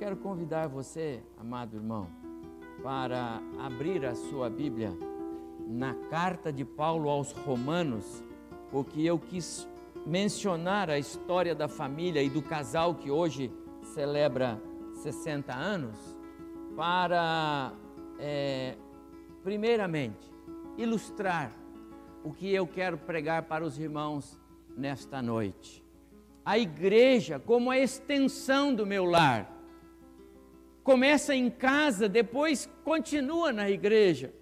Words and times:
quero 0.00 0.16
convidar 0.16 0.66
você, 0.66 1.20
amado 1.38 1.76
irmão, 1.76 2.08
para 2.82 3.38
abrir 3.58 4.06
a 4.06 4.14
sua 4.14 4.48
Bíblia 4.48 4.96
na 5.68 5.92
carta 6.08 6.50
de 6.50 6.64
Paulo 6.64 7.10
aos 7.10 7.32
Romanos, 7.32 8.24
porque 8.70 9.02
eu 9.02 9.18
quis 9.18 9.68
mencionar 10.06 10.88
a 10.88 10.98
história 10.98 11.54
da 11.54 11.68
família 11.68 12.22
e 12.22 12.30
do 12.30 12.40
casal 12.40 12.94
que 12.94 13.10
hoje 13.10 13.52
celebra 13.92 14.58
60 15.02 15.54
anos, 15.54 15.98
para, 16.74 17.70
é, 18.18 18.78
primeiramente, 19.44 20.32
ilustrar 20.78 21.54
o 22.24 22.32
que 22.32 22.50
eu 22.50 22.66
quero 22.66 22.96
pregar 22.96 23.42
para 23.42 23.62
os 23.62 23.78
irmãos 23.78 24.40
nesta 24.74 25.20
noite. 25.20 25.84
A 26.42 26.58
igreja 26.58 27.38
como 27.38 27.70
a 27.70 27.78
extensão 27.78 28.74
do 28.74 28.86
meu 28.86 29.04
lar 29.04 29.59
começa 30.90 31.36
em 31.36 31.48
casa, 31.48 32.08
depois 32.08 32.68
continua 32.82 33.52
na 33.52 33.70
igreja. 33.70 34.34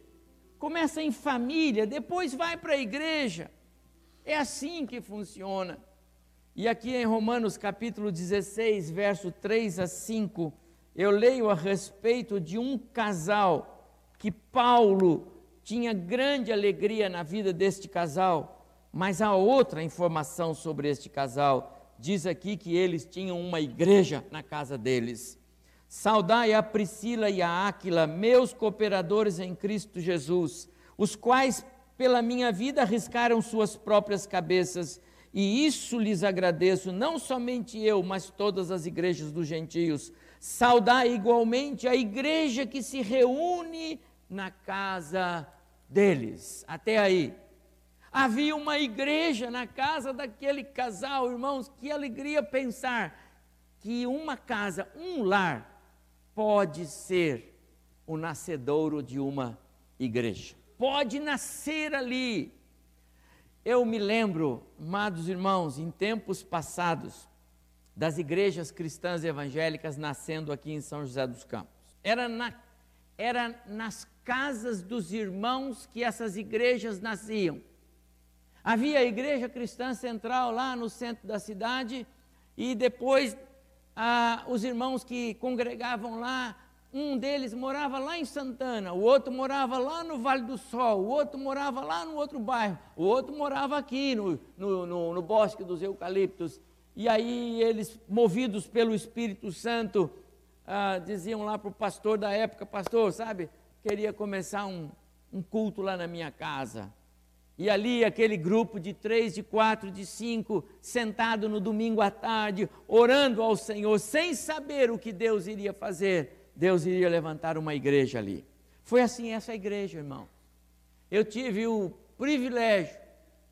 Começa 0.58 1.02
em 1.02 1.12
família, 1.12 1.86
depois 1.86 2.34
vai 2.34 2.56
para 2.56 2.72
a 2.72 2.78
igreja. 2.78 3.50
É 4.24 4.34
assim 4.34 4.86
que 4.86 4.98
funciona. 4.98 5.78
E 6.56 6.66
aqui 6.66 6.96
em 6.96 7.04
Romanos 7.04 7.58
capítulo 7.58 8.10
16, 8.10 8.90
verso 8.90 9.30
3 9.30 9.78
a 9.78 9.86
5, 9.86 10.50
eu 10.96 11.10
leio 11.10 11.50
a 11.50 11.54
respeito 11.54 12.40
de 12.40 12.56
um 12.56 12.78
casal 12.78 13.86
que 14.18 14.30
Paulo 14.30 15.30
tinha 15.62 15.92
grande 15.92 16.50
alegria 16.50 17.10
na 17.10 17.22
vida 17.22 17.52
deste 17.52 17.88
casal, 17.88 18.66
mas 18.90 19.20
há 19.20 19.34
outra 19.34 19.82
informação 19.82 20.54
sobre 20.54 20.88
este 20.88 21.10
casal. 21.10 21.94
Diz 21.98 22.24
aqui 22.24 22.56
que 22.56 22.74
eles 22.74 23.04
tinham 23.04 23.38
uma 23.38 23.60
igreja 23.60 24.24
na 24.30 24.42
casa 24.42 24.78
deles. 24.78 25.37
Saudai 25.88 26.52
a 26.52 26.62
Priscila 26.62 27.30
e 27.30 27.40
a 27.40 27.66
Áquila, 27.66 28.06
meus 28.06 28.52
cooperadores 28.52 29.38
em 29.38 29.54
Cristo 29.54 29.98
Jesus, 29.98 30.68
os 30.98 31.16
quais 31.16 31.64
pela 31.96 32.20
minha 32.20 32.52
vida 32.52 32.82
arriscaram 32.82 33.40
suas 33.40 33.74
próprias 33.74 34.26
cabeças, 34.26 35.00
e 35.32 35.64
isso 35.64 35.98
lhes 35.98 36.22
agradeço, 36.22 36.92
não 36.92 37.18
somente 37.18 37.78
eu, 37.78 38.02
mas 38.02 38.28
todas 38.28 38.70
as 38.70 38.84
igrejas 38.84 39.32
dos 39.32 39.46
gentios. 39.46 40.12
Saudai 40.38 41.14
igualmente 41.14 41.88
a 41.88 41.96
igreja 41.96 42.66
que 42.66 42.82
se 42.82 43.00
reúne 43.00 43.98
na 44.28 44.50
casa 44.50 45.46
deles. 45.88 46.64
Até 46.68 46.98
aí. 46.98 47.34
Havia 48.12 48.54
uma 48.54 48.78
igreja 48.78 49.50
na 49.50 49.66
casa 49.66 50.12
daquele 50.12 50.64
casal, 50.64 51.30
irmãos, 51.30 51.70
que 51.78 51.90
alegria 51.90 52.42
pensar 52.42 53.18
que 53.80 54.06
uma 54.06 54.36
casa, 54.36 54.88
um 54.96 55.22
lar, 55.22 55.67
pode 56.38 56.86
ser 56.86 57.52
o 58.06 58.16
nascedouro 58.16 59.02
de 59.02 59.18
uma 59.18 59.58
igreja. 59.98 60.54
Pode 60.78 61.18
nascer 61.18 61.92
ali. 61.92 62.54
Eu 63.64 63.84
me 63.84 63.98
lembro, 63.98 64.64
amados 64.78 65.28
irmãos, 65.28 65.80
em 65.80 65.90
tempos 65.90 66.40
passados, 66.40 67.28
das 67.96 68.18
igrejas 68.18 68.70
cristãs 68.70 69.24
evangélicas 69.24 69.96
nascendo 69.96 70.52
aqui 70.52 70.70
em 70.70 70.80
São 70.80 71.04
José 71.04 71.26
dos 71.26 71.42
Campos. 71.42 71.74
Era, 72.04 72.28
na, 72.28 72.54
era 73.18 73.60
nas 73.66 74.06
casas 74.22 74.80
dos 74.80 75.12
irmãos 75.12 75.86
que 75.86 76.04
essas 76.04 76.36
igrejas 76.36 77.00
nasciam. 77.00 77.60
Havia 78.62 79.00
a 79.00 79.04
igreja 79.04 79.48
cristã 79.48 79.92
central 79.92 80.52
lá 80.52 80.76
no 80.76 80.88
centro 80.88 81.26
da 81.26 81.40
cidade, 81.40 82.06
e 82.56 82.76
depois 82.76 83.36
ah, 84.00 84.44
os 84.46 84.62
irmãos 84.62 85.02
que 85.02 85.34
congregavam 85.34 86.20
lá, 86.20 86.54
um 86.94 87.18
deles 87.18 87.52
morava 87.52 87.98
lá 87.98 88.16
em 88.16 88.24
Santana, 88.24 88.92
o 88.92 89.00
outro 89.00 89.32
morava 89.32 89.76
lá 89.76 90.04
no 90.04 90.18
Vale 90.20 90.42
do 90.42 90.56
Sol, 90.56 91.00
o 91.00 91.08
outro 91.08 91.36
morava 91.36 91.80
lá 91.80 92.04
no 92.04 92.14
outro 92.14 92.38
bairro, 92.38 92.78
o 92.94 93.02
outro 93.02 93.36
morava 93.36 93.76
aqui 93.76 94.14
no, 94.14 94.38
no, 94.56 94.86
no, 94.86 95.12
no 95.14 95.20
Bosque 95.20 95.64
dos 95.64 95.82
Eucaliptos. 95.82 96.60
E 96.94 97.08
aí 97.08 97.60
eles, 97.60 97.98
movidos 98.08 98.68
pelo 98.68 98.94
Espírito 98.94 99.50
Santo, 99.50 100.08
ah, 100.64 100.98
diziam 100.98 101.44
lá 101.44 101.58
para 101.58 101.70
o 101.70 101.74
pastor 101.74 102.18
da 102.18 102.30
época, 102.30 102.64
pastor, 102.64 103.12
sabe, 103.12 103.50
queria 103.82 104.12
começar 104.12 104.64
um, 104.64 104.92
um 105.32 105.42
culto 105.42 105.82
lá 105.82 105.96
na 105.96 106.06
minha 106.06 106.30
casa. 106.30 106.94
E 107.58 107.68
ali 107.68 108.04
aquele 108.04 108.36
grupo 108.36 108.78
de 108.78 108.94
três, 108.94 109.34
de 109.34 109.42
quatro, 109.42 109.90
de 109.90 110.06
cinco, 110.06 110.64
sentado 110.80 111.48
no 111.48 111.58
domingo 111.58 112.00
à 112.00 112.08
tarde, 112.08 112.70
orando 112.86 113.42
ao 113.42 113.56
Senhor, 113.56 113.98
sem 113.98 114.32
saber 114.32 114.92
o 114.92 114.98
que 114.98 115.12
Deus 115.12 115.48
iria 115.48 115.72
fazer, 115.72 116.50
Deus 116.54 116.86
iria 116.86 117.08
levantar 117.08 117.58
uma 117.58 117.74
igreja 117.74 118.20
ali. 118.20 118.46
Foi 118.84 119.02
assim 119.02 119.32
essa 119.32 119.52
igreja, 119.52 119.98
irmão. 119.98 120.28
Eu 121.10 121.24
tive 121.24 121.66
o 121.66 121.90
privilégio 122.16 122.96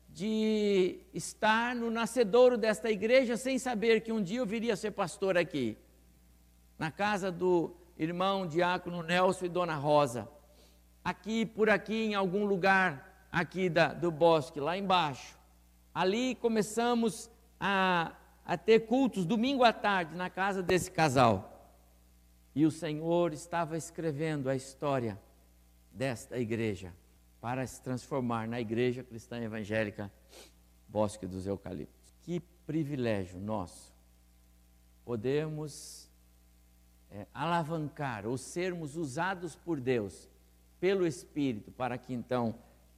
de 0.09 0.99
estar 1.13 1.75
no 1.75 1.91
nascedouro 1.91 2.57
desta 2.57 2.89
igreja 2.89 3.35
sem 3.35 3.59
saber 3.59 4.01
que 4.01 4.11
um 4.11 4.23
dia 4.23 4.39
eu 4.39 4.45
viria 4.45 4.75
ser 4.75 4.91
pastor 4.91 5.37
aqui, 5.37 5.77
na 6.79 6.89
casa 6.89 7.29
do 7.29 7.75
irmão 7.99 8.47
diácono 8.47 9.03
Nelson 9.03 9.45
e 9.45 9.49
dona 9.49 9.75
Rosa. 9.75 10.29
Aqui, 11.03 11.45
por 11.45 11.69
aqui, 11.69 12.05
em 12.05 12.15
algum 12.15 12.45
lugar, 12.45 13.06
aqui 13.39 13.69
da, 13.69 13.93
do 13.93 14.11
bosque, 14.11 14.59
lá 14.59 14.75
embaixo. 14.75 15.37
Ali 15.93 16.33
começamos 16.35 17.29
a, 17.59 18.13
a 18.43 18.57
ter 18.57 18.87
cultos 18.87 19.25
domingo 19.25 19.63
à 19.63 19.71
tarde 19.71 20.15
na 20.15 20.29
casa 20.29 20.63
desse 20.63 20.89
casal. 20.89 21.53
E 22.55 22.65
o 22.65 22.71
Senhor 22.71 23.33
estava 23.33 23.77
escrevendo 23.77 24.49
a 24.49 24.55
história 24.55 25.19
desta 25.91 26.39
igreja 26.39 26.91
para 27.39 27.65
se 27.67 27.79
transformar 27.81 28.47
na 28.47 28.59
igreja 28.59 29.03
cristã 29.03 29.39
evangélica 29.39 30.11
Bosque 30.87 31.27
dos 31.27 31.45
Eucaliptos. 31.45 32.15
Que 32.23 32.39
privilégio 32.65 33.39
nosso 33.39 33.95
podemos 35.05 36.09
é, 37.11 37.27
alavancar 37.33 38.25
ou 38.25 38.35
sermos 38.35 38.95
usados 38.95 39.55
por 39.55 39.79
Deus, 39.79 40.27
pelo 40.79 41.05
Espírito, 41.05 41.71
para 41.71 41.97
que 41.97 42.13
então 42.13 42.55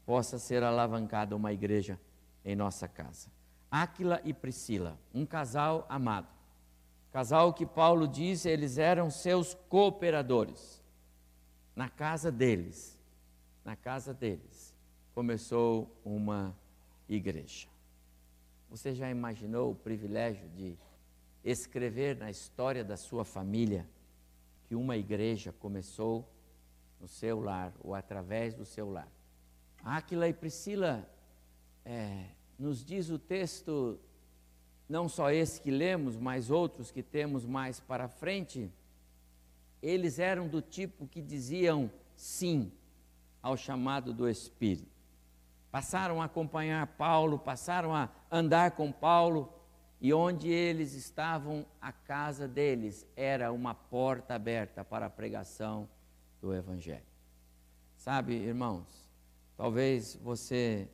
possa 0.10 0.40
ser 0.40 0.64
alavancada 0.64 1.36
uma 1.36 1.54
igreja 1.54 2.00
em 2.44 2.56
nossa 2.56 2.88
casa. 2.88 3.30
Áquila 3.70 4.20
e 4.26 4.34
Priscila, 4.34 4.98
um 5.14 5.24
casal 5.24 5.86
amado. 5.88 6.28
Casal 7.12 7.54
que 7.54 7.64
Paulo 7.64 8.08
diz, 8.08 8.44
eles 8.44 8.80
eram 8.80 9.12
seus 9.12 9.54
cooperadores. 9.54 10.82
Na 11.76 11.90
casa 11.90 12.32
deles, 12.32 12.98
na 13.64 13.76
casa 13.76 14.12
deles, 14.12 14.74
começou 15.14 15.96
uma 16.04 16.58
igreja. 17.08 17.68
Você 18.68 18.96
já 18.96 19.12
imaginou 19.12 19.74
o 19.74 19.76
privilégio 19.76 20.50
de 20.50 20.76
escrever 21.44 22.18
na 22.18 22.32
história 22.32 22.84
da 22.84 22.98
sua 22.98 23.24
família 23.24 23.88
que 24.66 24.74
uma 24.74 24.98
igreja 24.98 25.54
começou 25.54 26.28
no 27.00 27.08
seu 27.08 27.40
lar 27.40 27.72
ou 27.80 27.94
através 27.94 28.56
do 28.56 28.66
seu 28.66 28.90
lar? 28.90 29.19
Áquila 29.84 30.28
e 30.28 30.34
Priscila, 30.34 31.08
é, 31.86 32.26
nos 32.58 32.84
diz 32.84 33.10
o 33.10 33.18
texto, 33.18 34.00
não 34.88 35.08
só 35.08 35.32
esse 35.32 35.62
que 35.62 35.72
lemos, 35.72 36.16
mas 36.16 36.50
outros 36.50 36.92
que 36.92 37.02
temos 37.02 37.46
mais 37.46 37.80
para 37.80 38.08
frente, 38.08 38.72
eles 39.82 40.20
eram 40.20 40.48
do 40.48 40.62
tipo 40.62 41.08
que 41.08 41.22
diziam 41.22 41.90
sim 42.16 42.72
ao 43.42 43.56
chamado 43.56 44.14
do 44.14 44.28
Espírito. 44.28 45.00
Passaram 45.72 46.22
a 46.22 46.26
acompanhar 46.26 46.86
Paulo, 46.88 47.40
passaram 47.40 47.96
a 47.96 48.10
andar 48.32 48.72
com 48.72 48.92
Paulo, 48.92 49.54
e 50.02 50.14
onde 50.14 50.50
eles 50.50 50.94
estavam, 50.94 51.66
a 51.82 51.92
casa 51.92 52.48
deles 52.48 53.06
era 53.16 53.52
uma 53.52 53.74
porta 53.74 54.34
aberta 54.34 54.84
para 54.84 55.08
a 55.08 55.10
pregação 55.10 55.90
do 56.42 56.54
Evangelho. 56.54 57.04
Sabe, 57.98 58.34
irmãos, 58.34 59.09
Talvez 59.60 60.18
você 60.24 60.88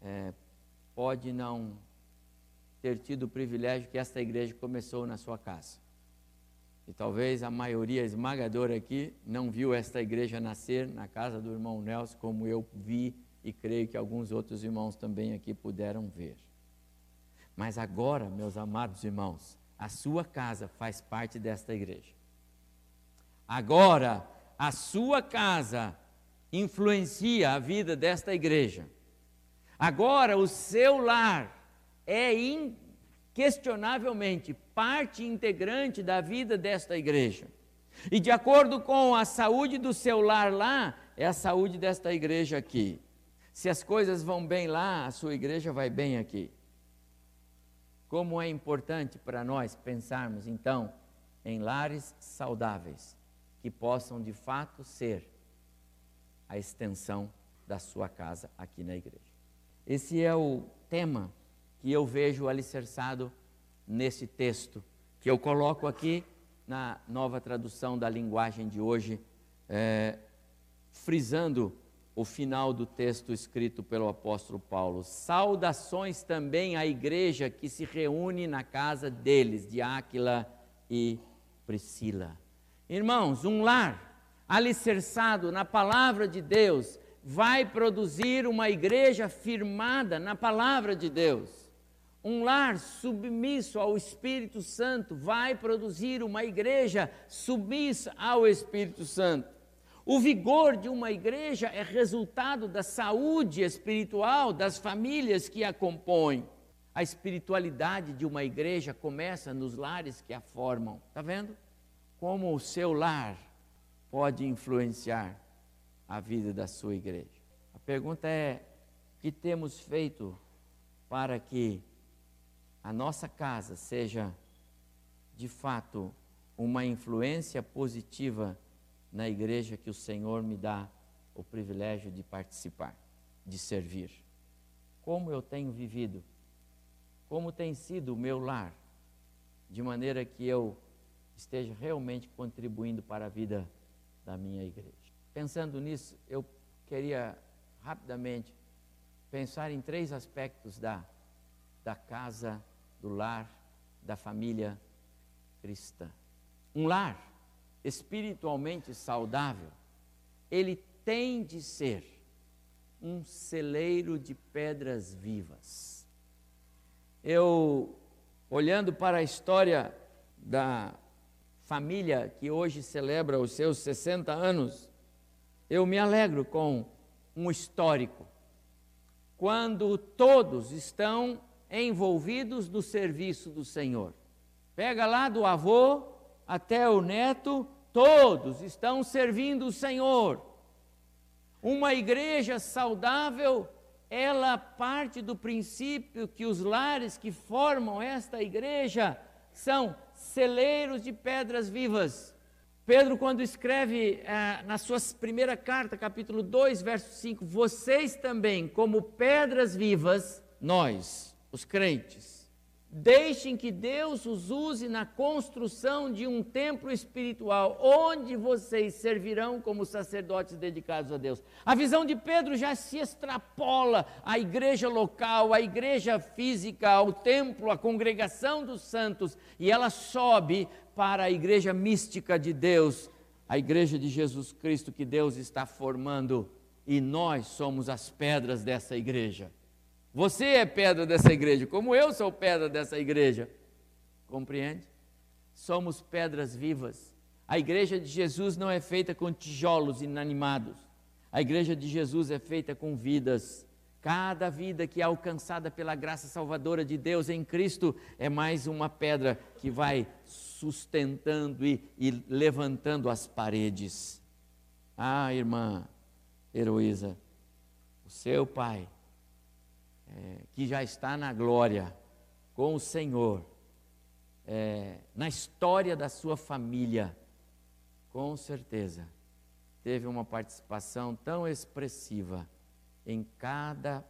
é, 0.00 0.32
pode 0.94 1.34
não 1.34 1.76
ter 2.80 2.98
tido 2.98 3.24
o 3.24 3.28
privilégio 3.28 3.90
que 3.90 3.98
esta 3.98 4.22
igreja 4.22 4.54
começou 4.54 5.06
na 5.06 5.18
sua 5.18 5.36
casa. 5.36 5.76
E 6.88 6.94
talvez 6.94 7.42
a 7.42 7.50
maioria 7.50 8.02
esmagadora 8.02 8.74
aqui 8.74 9.12
não 9.26 9.50
viu 9.50 9.74
esta 9.74 10.00
igreja 10.00 10.40
nascer 10.40 10.88
na 10.88 11.06
casa 11.06 11.42
do 11.42 11.52
irmão 11.52 11.82
Nelson, 11.82 12.16
como 12.16 12.46
eu 12.46 12.66
vi 12.72 13.14
e 13.44 13.52
creio 13.52 13.86
que 13.86 13.98
alguns 13.98 14.32
outros 14.32 14.64
irmãos 14.64 14.96
também 14.96 15.34
aqui 15.34 15.52
puderam 15.52 16.08
ver. 16.08 16.38
Mas 17.54 17.76
agora, 17.76 18.30
meus 18.30 18.56
amados 18.56 19.04
irmãos, 19.04 19.58
a 19.78 19.90
sua 19.90 20.24
casa 20.24 20.68
faz 20.68 21.02
parte 21.02 21.38
desta 21.38 21.74
igreja. 21.74 22.14
Agora, 23.46 24.26
a 24.58 24.72
sua 24.72 25.20
casa 25.20 25.94
influencia 26.60 27.52
a 27.52 27.58
vida 27.58 27.96
desta 27.96 28.32
igreja. 28.34 28.88
Agora, 29.78 30.36
o 30.36 30.46
seu 30.46 30.98
lar 30.98 31.68
é 32.06 32.32
in, 32.32 32.76
questionavelmente 33.32 34.54
parte 34.74 35.24
integrante 35.24 36.02
da 36.02 36.20
vida 36.20 36.56
desta 36.56 36.96
igreja. 36.96 37.48
E 38.10 38.20
de 38.20 38.30
acordo 38.30 38.80
com 38.80 39.14
a 39.14 39.24
saúde 39.24 39.78
do 39.78 39.92
seu 39.92 40.20
lar 40.20 40.52
lá, 40.52 40.96
é 41.16 41.26
a 41.26 41.32
saúde 41.32 41.78
desta 41.78 42.12
igreja 42.12 42.58
aqui. 42.58 43.00
Se 43.52 43.68
as 43.68 43.82
coisas 43.82 44.22
vão 44.22 44.46
bem 44.46 44.66
lá, 44.66 45.06
a 45.06 45.10
sua 45.10 45.34
igreja 45.34 45.72
vai 45.72 45.90
bem 45.90 46.18
aqui. 46.18 46.50
Como 48.08 48.40
é 48.40 48.48
importante 48.48 49.18
para 49.18 49.42
nós 49.42 49.74
pensarmos, 49.74 50.46
então, 50.46 50.92
em 51.44 51.60
lares 51.60 52.14
saudáveis, 52.18 53.16
que 53.60 53.70
possam 53.70 54.22
de 54.22 54.32
fato 54.32 54.84
ser 54.84 55.33
a 56.48 56.58
extensão 56.58 57.30
da 57.66 57.78
sua 57.78 58.08
casa 58.08 58.50
aqui 58.56 58.82
na 58.82 58.96
igreja. 58.96 59.24
Esse 59.86 60.22
é 60.22 60.34
o 60.34 60.62
tema 60.88 61.30
que 61.80 61.90
eu 61.90 62.06
vejo 62.06 62.48
alicerçado 62.48 63.30
nesse 63.86 64.26
texto, 64.26 64.82
que 65.20 65.30
eu 65.30 65.38
coloco 65.38 65.86
aqui 65.86 66.24
na 66.66 66.98
nova 67.06 67.40
tradução 67.40 67.98
da 67.98 68.08
linguagem 68.08 68.68
de 68.68 68.80
hoje, 68.80 69.20
é, 69.68 70.18
frisando 70.92 71.76
o 72.16 72.24
final 72.24 72.72
do 72.72 72.86
texto 72.86 73.32
escrito 73.32 73.82
pelo 73.82 74.08
apóstolo 74.08 74.58
Paulo. 74.58 75.02
Saudações 75.02 76.22
também 76.22 76.76
à 76.76 76.86
igreja 76.86 77.50
que 77.50 77.68
se 77.68 77.84
reúne 77.84 78.46
na 78.46 78.62
casa 78.62 79.10
deles, 79.10 79.68
de 79.68 79.82
Áquila 79.82 80.46
e 80.88 81.18
Priscila. 81.66 82.38
Irmãos, 82.88 83.44
um 83.44 83.62
lar 83.62 84.13
alicerçado 84.48 85.50
na 85.50 85.64
palavra 85.64 86.28
de 86.28 86.40
Deus 86.40 86.98
vai 87.22 87.64
produzir 87.64 88.46
uma 88.46 88.68
igreja 88.68 89.28
firmada 89.28 90.18
na 90.18 90.34
palavra 90.34 90.94
de 90.94 91.08
Deus. 91.08 91.48
Um 92.22 92.44
lar 92.44 92.78
submisso 92.78 93.78
ao 93.78 93.96
Espírito 93.96 94.62
Santo 94.62 95.14
vai 95.14 95.54
produzir 95.54 96.22
uma 96.22 96.44
igreja 96.44 97.10
submissa 97.28 98.14
ao 98.16 98.46
Espírito 98.46 99.04
Santo. 99.04 99.48
O 100.06 100.20
vigor 100.20 100.76
de 100.76 100.88
uma 100.88 101.10
igreja 101.10 101.68
é 101.68 101.82
resultado 101.82 102.68
da 102.68 102.82
saúde 102.82 103.62
espiritual 103.62 104.52
das 104.52 104.76
famílias 104.76 105.48
que 105.48 105.64
a 105.64 105.72
compõem. 105.72 106.46
A 106.94 107.02
espiritualidade 107.02 108.12
de 108.12 108.26
uma 108.26 108.44
igreja 108.44 108.92
começa 108.92 109.54
nos 109.54 109.74
lares 109.74 110.20
que 110.20 110.34
a 110.34 110.40
formam. 110.40 111.00
Está 111.08 111.22
vendo? 111.22 111.56
Como 112.18 112.54
o 112.54 112.60
seu 112.60 112.92
lar 112.92 113.36
pode 114.14 114.46
influenciar 114.46 115.36
a 116.08 116.20
vida 116.20 116.52
da 116.52 116.68
sua 116.68 116.94
igreja. 116.94 117.42
A 117.74 117.80
pergunta 117.80 118.28
é: 118.28 118.64
o 119.18 119.20
que 119.20 119.32
temos 119.32 119.80
feito 119.80 120.38
para 121.08 121.40
que 121.40 121.82
a 122.80 122.92
nossa 122.92 123.28
casa 123.28 123.74
seja 123.74 124.32
de 125.34 125.48
fato 125.48 126.14
uma 126.56 126.84
influência 126.84 127.60
positiva 127.60 128.56
na 129.12 129.28
igreja 129.28 129.76
que 129.76 129.90
o 129.90 129.94
Senhor 129.94 130.44
me 130.44 130.56
dá 130.56 130.88
o 131.34 131.42
privilégio 131.42 132.08
de 132.08 132.22
participar, 132.22 132.96
de 133.44 133.58
servir? 133.58 134.12
Como 135.02 135.28
eu 135.28 135.42
tenho 135.42 135.72
vivido? 135.72 136.22
Como 137.28 137.50
tem 137.50 137.74
sido 137.74 138.14
o 138.14 138.16
meu 138.16 138.38
lar? 138.38 138.72
De 139.68 139.82
maneira 139.82 140.24
que 140.24 140.46
eu 140.46 140.78
esteja 141.36 141.74
realmente 141.74 142.28
contribuindo 142.28 143.02
para 143.02 143.26
a 143.26 143.28
vida 143.28 143.68
da 144.24 144.36
minha 144.36 144.64
igreja. 144.64 145.12
Pensando 145.32 145.80
nisso, 145.80 146.18
eu 146.28 146.44
queria 146.86 147.36
rapidamente 147.80 148.54
pensar 149.30 149.70
em 149.70 149.80
três 149.80 150.12
aspectos 150.12 150.78
da, 150.78 151.04
da 151.82 151.94
casa, 151.94 152.62
do 153.00 153.08
lar, 153.08 153.50
da 154.02 154.16
família 154.16 154.80
cristã. 155.60 156.10
Um 156.74 156.86
lar 156.86 157.32
espiritualmente 157.82 158.94
saudável, 158.94 159.70
ele 160.50 160.76
tem 161.04 161.44
de 161.44 161.62
ser 161.62 162.22
um 163.02 163.22
celeiro 163.22 164.18
de 164.18 164.34
pedras 164.34 165.12
vivas. 165.12 166.06
Eu, 167.22 167.98
olhando 168.48 168.92
para 168.92 169.18
a 169.18 169.22
história 169.22 169.94
da 170.38 170.94
família 171.64 172.32
que 172.38 172.50
hoje 172.50 172.82
celebra 172.82 173.40
os 173.40 173.52
seus 173.52 173.78
60 173.78 174.32
anos, 174.32 174.88
eu 175.68 175.84
me 175.86 175.98
alegro 175.98 176.44
com 176.44 176.84
um 177.34 177.50
histórico. 177.50 178.26
Quando 179.36 179.98
todos 179.98 180.70
estão 180.72 181.40
envolvidos 181.70 182.68
no 182.68 182.82
serviço 182.82 183.50
do 183.50 183.64
Senhor. 183.64 184.12
Pega 184.76 185.06
lá 185.06 185.28
do 185.28 185.44
avô 185.44 186.04
até 186.46 186.88
o 186.88 187.00
neto, 187.00 187.66
todos 187.92 188.60
estão 188.60 189.02
servindo 189.02 189.66
o 189.66 189.72
Senhor. 189.72 190.40
Uma 191.62 191.94
igreja 191.94 192.58
saudável, 192.58 193.68
ela 194.10 194.58
parte 194.58 195.22
do 195.22 195.34
princípio 195.34 196.28
que 196.28 196.44
os 196.44 196.60
lares 196.60 197.16
que 197.16 197.32
formam 197.32 198.00
esta 198.00 198.42
igreja 198.42 199.18
são 199.52 199.96
celeiros 200.24 201.00
de 201.00 201.12
pedras 201.12 201.68
vivas. 201.68 202.34
Pedro, 202.86 203.16
quando 203.16 203.42
escreve 203.42 204.20
eh, 204.24 204.62
na 204.66 204.76
sua 204.76 204.98
primeira 205.18 205.56
carta, 205.56 205.96
capítulo 205.96 206.42
2, 206.42 206.82
verso 206.82 207.12
5, 207.20 207.44
vocês 207.44 208.14
também, 208.16 208.68
como 208.68 209.00
pedras 209.00 209.74
vivas, 209.74 210.42
nós, 210.60 211.34
os 211.50 211.64
crentes, 211.64 212.33
deixem 212.96 213.56
que 213.56 213.72
Deus 213.72 214.24
os 214.24 214.52
use 214.52 214.88
na 214.88 215.04
construção 215.04 216.12
de 216.12 216.28
um 216.28 216.44
templo 216.44 216.92
espiritual, 216.92 217.76
onde 217.82 218.36
vocês 218.36 218.94
servirão 218.94 219.60
como 219.60 219.84
sacerdotes 219.84 220.54
dedicados 220.54 221.10
a 221.10 221.16
Deus. 221.16 221.42
A 221.66 221.74
visão 221.74 222.04
de 222.04 222.14
Pedro 222.14 222.56
já 222.56 222.76
se 222.76 222.98
extrapola 222.98 224.06
à 224.24 224.38
igreja 224.38 224.88
local, 224.88 225.52
à 225.52 225.60
igreja 225.60 226.20
física, 226.20 226.88
ao 226.88 227.12
templo, 227.12 227.68
à 227.68 227.76
congregação 227.76 228.64
dos 228.64 228.82
santos, 228.82 229.36
e 229.58 229.72
ela 229.72 229.90
sobe 229.90 230.68
para 230.94 231.24
a 231.24 231.30
igreja 231.30 231.74
mística 231.74 232.38
de 232.38 232.52
Deus, 232.52 233.10
a 233.48 233.58
igreja 233.58 233.98
de 233.98 234.08
Jesus 234.08 234.52
Cristo 234.52 234.92
que 234.92 235.04
Deus 235.04 235.36
está 235.36 235.66
formando 235.66 236.48
e 236.86 237.00
nós 237.00 237.48
somos 237.48 237.88
as 237.88 238.08
pedras 238.08 238.62
dessa 238.62 238.96
igreja. 238.96 239.50
Você 240.14 240.44
é 240.44 240.64
pedra 240.64 241.04
dessa 241.04 241.32
igreja, 241.32 241.66
como 241.66 241.92
eu 241.92 242.12
sou 242.12 242.30
pedra 242.30 242.68
dessa 242.68 242.96
igreja. 242.96 243.50
Compreende? 244.28 244.86
Somos 245.52 246.00
pedras 246.00 246.54
vivas. 246.54 247.12
A 247.48 247.58
igreja 247.58 247.98
de 247.98 248.06
Jesus 248.06 248.56
não 248.56 248.70
é 248.70 248.80
feita 248.80 249.12
com 249.12 249.32
tijolos 249.32 250.02
inanimados. 250.02 250.76
A 251.32 251.40
igreja 251.40 251.74
de 251.74 251.88
Jesus 251.88 252.30
é 252.30 252.38
feita 252.38 252.76
com 252.76 252.96
vidas. 252.96 253.66
Cada 254.00 254.48
vida 254.50 254.86
que 254.86 255.00
é 255.00 255.04
alcançada 255.04 255.68
pela 255.68 255.96
graça 255.96 256.28
salvadora 256.28 256.84
de 256.84 256.96
Deus 256.96 257.28
em 257.28 257.42
Cristo 257.42 257.94
é 258.16 258.28
mais 258.28 258.68
uma 258.68 258.88
pedra 258.88 259.38
que 259.56 259.68
vai 259.68 260.06
sustentando 260.26 261.66
e, 261.66 261.82
e 261.98 262.10
levantando 262.28 263.10
as 263.10 263.26
paredes. 263.26 264.22
Ah, 264.96 265.34
irmã 265.34 265.84
Heroísa, 266.54 267.16
o 268.06 268.10
seu 268.10 268.46
pai, 268.46 268.86
é, 270.08 270.38
que 270.52 270.66
já 270.66 270.82
está 270.82 271.16
na 271.16 271.32
glória 271.32 271.94
com 272.54 272.74
o 272.74 272.80
Senhor, 272.80 273.44
é, 274.46 274.98
na 275.14 275.28
história 275.28 275.96
da 275.96 276.08
sua 276.08 276.36
família, 276.36 277.16
com 278.10 278.36
certeza, 278.36 279.08
teve 279.82 280.06
uma 280.06 280.24
participação 280.24 281.16
tão 281.16 281.46
expressiva 281.46 282.48
em 283.06 283.26
cada 283.38 284.04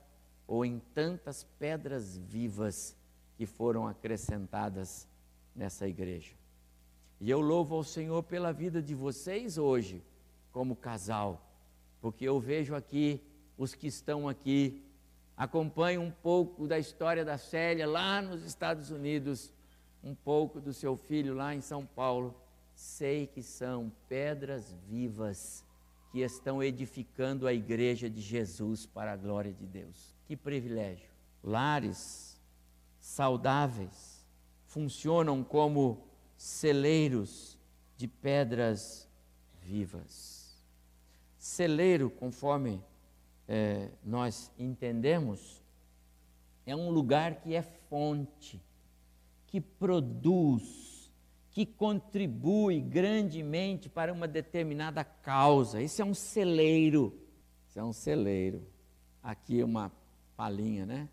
ou 0.46 0.64
em 0.64 0.78
tantas 0.92 1.44
pedras 1.58 2.16
vivas 2.16 2.96
que 3.36 3.46
foram 3.46 3.86
acrescentadas 3.86 5.08
nessa 5.54 5.88
igreja. 5.88 6.34
E 7.20 7.30
eu 7.30 7.40
louvo 7.40 7.76
ao 7.76 7.84
Senhor 7.84 8.22
pela 8.22 8.52
vida 8.52 8.82
de 8.82 8.94
vocês 8.94 9.56
hoje, 9.56 10.02
como 10.52 10.76
casal, 10.76 11.50
porque 12.00 12.24
eu 12.24 12.38
vejo 12.38 12.74
aqui 12.74 13.20
os 13.56 13.74
que 13.74 13.86
estão 13.86 14.28
aqui, 14.28 14.84
acompanho 15.36 16.00
um 16.00 16.10
pouco 16.10 16.66
da 16.66 16.78
história 16.78 17.24
da 17.24 17.36
Célia 17.36 17.86
lá 17.86 18.22
nos 18.22 18.44
Estados 18.44 18.90
Unidos, 18.90 19.52
um 20.02 20.14
pouco 20.14 20.60
do 20.60 20.72
seu 20.72 20.96
filho 20.96 21.34
lá 21.34 21.54
em 21.54 21.60
São 21.60 21.84
Paulo. 21.84 22.34
Sei 22.74 23.26
que 23.26 23.42
são 23.42 23.92
pedras 24.08 24.72
vivas 24.88 25.64
que 26.10 26.20
estão 26.20 26.62
edificando 26.62 27.46
a 27.46 27.52
igreja 27.52 28.08
de 28.08 28.20
Jesus 28.20 28.86
para 28.86 29.12
a 29.12 29.16
glória 29.16 29.52
de 29.52 29.66
Deus. 29.66 30.14
Que 30.26 30.36
privilégio! 30.36 31.10
Lares 31.42 32.40
saudáveis 33.00 34.24
funcionam 34.66 35.44
como 35.44 36.04
celeiros 36.36 37.58
de 37.96 38.08
pedras 38.08 39.08
vivas. 39.62 40.56
Celeiro, 41.38 42.10
conforme 42.10 42.82
é, 43.46 43.90
nós 44.02 44.50
entendemos, 44.58 45.62
é 46.66 46.74
um 46.74 46.90
lugar 46.90 47.36
que 47.36 47.54
é 47.54 47.62
fonte. 47.62 48.62
que 49.46 49.60
produz, 49.60 51.12
que 51.52 51.64
contribui 51.64 52.80
grandemente 52.80 53.88
para 53.88 54.12
uma 54.12 54.26
determinada 54.26 55.04
causa. 55.04 55.80
Isso 55.80 56.02
é 56.02 56.04
um 56.04 56.12
celeiro. 56.12 57.16
Isso 57.68 57.78
é 57.78 57.84
um 57.84 57.92
celeiro. 57.92 58.66
Aqui 59.22 59.62
uma 59.62 59.92
palhinha, 60.36 60.84
né? 60.84 61.08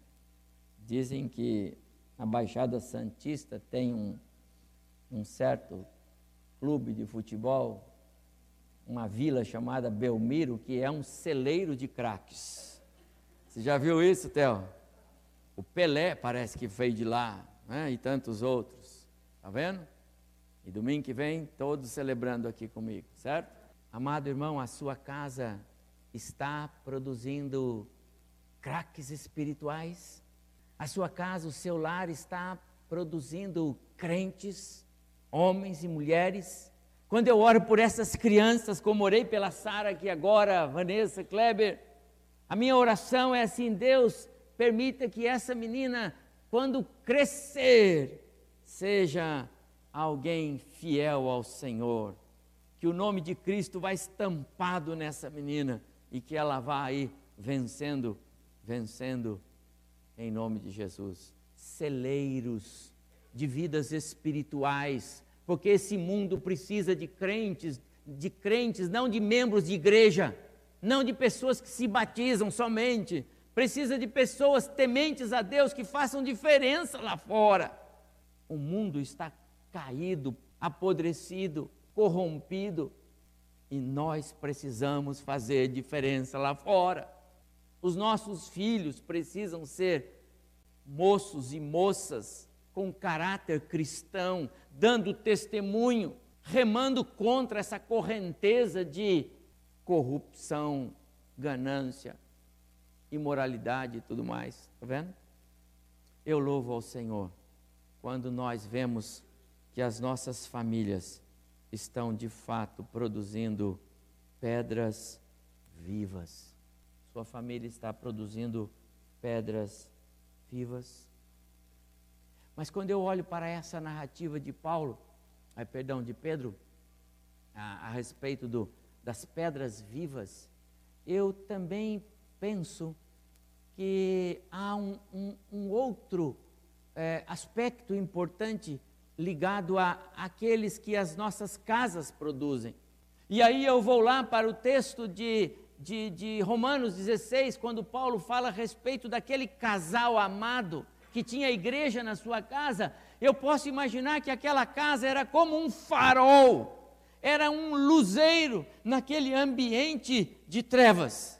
Dizem 0.87 1.27
que 1.29 1.77
a 2.17 2.25
Baixada 2.25 2.79
Santista 2.79 3.61
tem 3.69 3.93
um, 3.93 4.17
um 5.11 5.23
certo 5.23 5.85
clube 6.59 6.93
de 6.93 7.05
futebol, 7.05 7.90
uma 8.87 9.07
vila 9.07 9.43
chamada 9.43 9.89
Belmiro, 9.89 10.57
que 10.57 10.79
é 10.79 10.89
um 10.89 11.03
celeiro 11.03 11.75
de 11.75 11.87
craques. 11.87 12.81
Você 13.47 13.61
já 13.61 13.77
viu 13.77 14.01
isso, 14.01 14.29
Theo? 14.29 14.63
O 15.55 15.63
Pelé 15.63 16.15
parece 16.15 16.57
que 16.57 16.67
veio 16.67 16.93
de 16.93 17.03
lá, 17.03 17.45
né? 17.67 17.91
e 17.91 17.97
tantos 17.97 18.41
outros. 18.41 19.07
Está 19.37 19.49
vendo? 19.49 19.85
E 20.65 20.71
domingo 20.71 21.03
que 21.03 21.13
vem, 21.13 21.45
todos 21.57 21.89
celebrando 21.89 22.47
aqui 22.47 22.67
comigo, 22.67 23.07
certo? 23.15 23.51
Amado 23.91 24.27
irmão, 24.27 24.59
a 24.59 24.67
sua 24.67 24.95
casa 24.95 25.59
está 26.13 26.69
produzindo 26.85 27.87
craques 28.61 29.09
espirituais? 29.09 30.23
A 30.77 30.87
sua 30.87 31.09
casa, 31.09 31.47
o 31.47 31.51
seu 31.51 31.77
lar 31.77 32.09
está 32.09 32.57
produzindo 32.87 33.77
crentes, 33.97 34.85
homens 35.29 35.83
e 35.83 35.87
mulheres? 35.87 36.70
Quando 37.11 37.27
eu 37.27 37.39
oro 37.39 37.59
por 37.59 37.77
essas 37.77 38.15
crianças, 38.15 38.79
como 38.79 39.03
orei 39.03 39.25
pela 39.25 39.51
Sara 39.51 39.89
aqui 39.89 40.09
agora, 40.09 40.65
Vanessa 40.65 41.25
Kleber, 41.25 41.77
a 42.47 42.55
minha 42.55 42.73
oração 42.73 43.35
é 43.35 43.43
assim: 43.43 43.73
Deus, 43.73 44.29
permita 44.55 45.09
que 45.09 45.27
essa 45.27 45.53
menina, 45.53 46.15
quando 46.49 46.87
crescer, 47.03 48.25
seja 48.63 49.45
alguém 49.91 50.57
fiel 50.57 51.27
ao 51.27 51.43
Senhor, 51.43 52.15
que 52.79 52.87
o 52.87 52.93
nome 52.93 53.19
de 53.19 53.35
Cristo 53.35 53.77
vai 53.77 53.93
estampado 53.93 54.95
nessa 54.95 55.29
menina 55.29 55.83
e 56.09 56.21
que 56.21 56.37
ela 56.37 56.61
vá 56.61 56.85
aí 56.85 57.11
vencendo 57.37 58.17
vencendo 58.63 59.41
em 60.17 60.31
nome 60.31 60.59
de 60.59 60.71
Jesus. 60.71 61.33
Celeiros 61.55 62.93
de 63.33 63.47
vidas 63.47 63.91
espirituais, 63.91 65.21
porque 65.51 65.67
esse 65.67 65.97
mundo 65.97 66.39
precisa 66.39 66.95
de 66.95 67.07
crentes, 67.07 67.81
de 68.07 68.29
crentes, 68.29 68.87
não 68.87 69.09
de 69.09 69.19
membros 69.19 69.65
de 69.65 69.73
igreja, 69.73 70.33
não 70.81 71.03
de 71.03 71.11
pessoas 71.11 71.59
que 71.59 71.67
se 71.67 71.89
batizam 71.89 72.49
somente, 72.49 73.27
precisa 73.53 73.99
de 73.99 74.07
pessoas 74.07 74.65
tementes 74.65 75.33
a 75.33 75.41
Deus 75.41 75.73
que 75.73 75.83
façam 75.83 76.23
diferença 76.23 77.01
lá 77.01 77.17
fora. 77.17 77.77
O 78.47 78.55
mundo 78.55 79.01
está 79.01 79.29
caído, 79.73 80.33
apodrecido, 80.57 81.69
corrompido, 81.93 82.89
e 83.69 83.77
nós 83.77 84.31
precisamos 84.31 85.19
fazer 85.19 85.67
diferença 85.67 86.37
lá 86.37 86.55
fora. 86.55 87.13
Os 87.81 87.97
nossos 87.97 88.47
filhos 88.47 89.01
precisam 89.01 89.65
ser 89.65 90.17
moços 90.85 91.53
e 91.53 91.59
moças 91.59 92.49
com 92.73 92.93
caráter 92.93 93.59
cristão, 93.61 94.49
dando 94.71 95.13
testemunho, 95.13 96.15
remando 96.41 97.03
contra 97.03 97.59
essa 97.59 97.79
correnteza 97.79 98.83
de 98.83 99.27
corrupção, 99.85 100.93
ganância, 101.37 102.15
imoralidade 103.11 103.99
e 103.99 104.01
tudo 104.01 104.23
mais. 104.23 104.69
Está 104.73 104.85
vendo? 104.85 105.13
Eu 106.25 106.39
louvo 106.39 106.71
ao 106.73 106.81
Senhor 106.81 107.31
quando 108.01 108.31
nós 108.31 108.65
vemos 108.65 109.23
que 109.73 109.81
as 109.81 109.99
nossas 109.99 110.45
famílias 110.45 111.21
estão 111.71 112.13
de 112.13 112.29
fato 112.29 112.83
produzindo 112.83 113.79
pedras 114.39 115.21
vivas 115.77 116.51
sua 117.11 117.25
família 117.25 117.67
está 117.67 117.91
produzindo 117.91 118.71
pedras 119.19 119.89
vivas. 120.49 121.10
Mas 122.55 122.69
quando 122.69 122.89
eu 122.89 123.01
olho 123.01 123.23
para 123.23 123.47
essa 123.47 123.79
narrativa 123.79 124.39
de 124.39 124.51
Paulo, 124.51 124.97
ai, 125.55 125.65
perdão, 125.65 126.03
de 126.03 126.13
Pedro, 126.13 126.55
a, 127.53 127.87
a 127.87 127.89
respeito 127.91 128.47
do, 128.47 128.69
das 129.03 129.25
pedras 129.25 129.81
vivas, 129.81 130.49
eu 131.05 131.33
também 131.33 132.03
penso 132.39 132.95
que 133.75 134.41
há 134.51 134.75
um, 134.75 134.99
um, 135.13 135.37
um 135.51 135.69
outro 135.69 136.37
é, 136.95 137.23
aspecto 137.27 137.95
importante 137.95 138.79
ligado 139.17 139.77
a 139.77 139.99
aqueles 140.15 140.77
que 140.77 140.95
as 140.95 141.15
nossas 141.15 141.57
casas 141.57 142.11
produzem. 142.11 142.75
E 143.29 143.41
aí 143.41 143.65
eu 143.65 143.81
vou 143.81 144.01
lá 144.01 144.23
para 144.23 144.47
o 144.47 144.53
texto 144.53 145.07
de 145.07 145.55
de, 145.81 146.11
de 146.11 146.41
Romanos 146.41 146.95
16, 146.95 147.57
quando 147.57 147.83
Paulo 147.83 148.19
fala 148.19 148.49
a 148.49 148.51
respeito 148.51 149.09
daquele 149.09 149.47
casal 149.47 150.17
amado 150.17 150.85
que 151.11 151.23
tinha 151.23 151.51
igreja 151.51 152.03
na 152.03 152.15
sua 152.15 152.41
casa, 152.41 152.93
eu 153.19 153.33
posso 153.33 153.67
imaginar 153.67 154.21
que 154.21 154.31
aquela 154.31 154.65
casa 154.65 155.07
era 155.07 155.25
como 155.25 155.57
um 155.57 155.69
farol, 155.69 156.95
era 157.21 157.51
um 157.51 157.75
luzeiro 157.75 158.65
naquele 158.83 159.33
ambiente 159.33 160.37
de 160.47 160.63
trevas, 160.63 161.39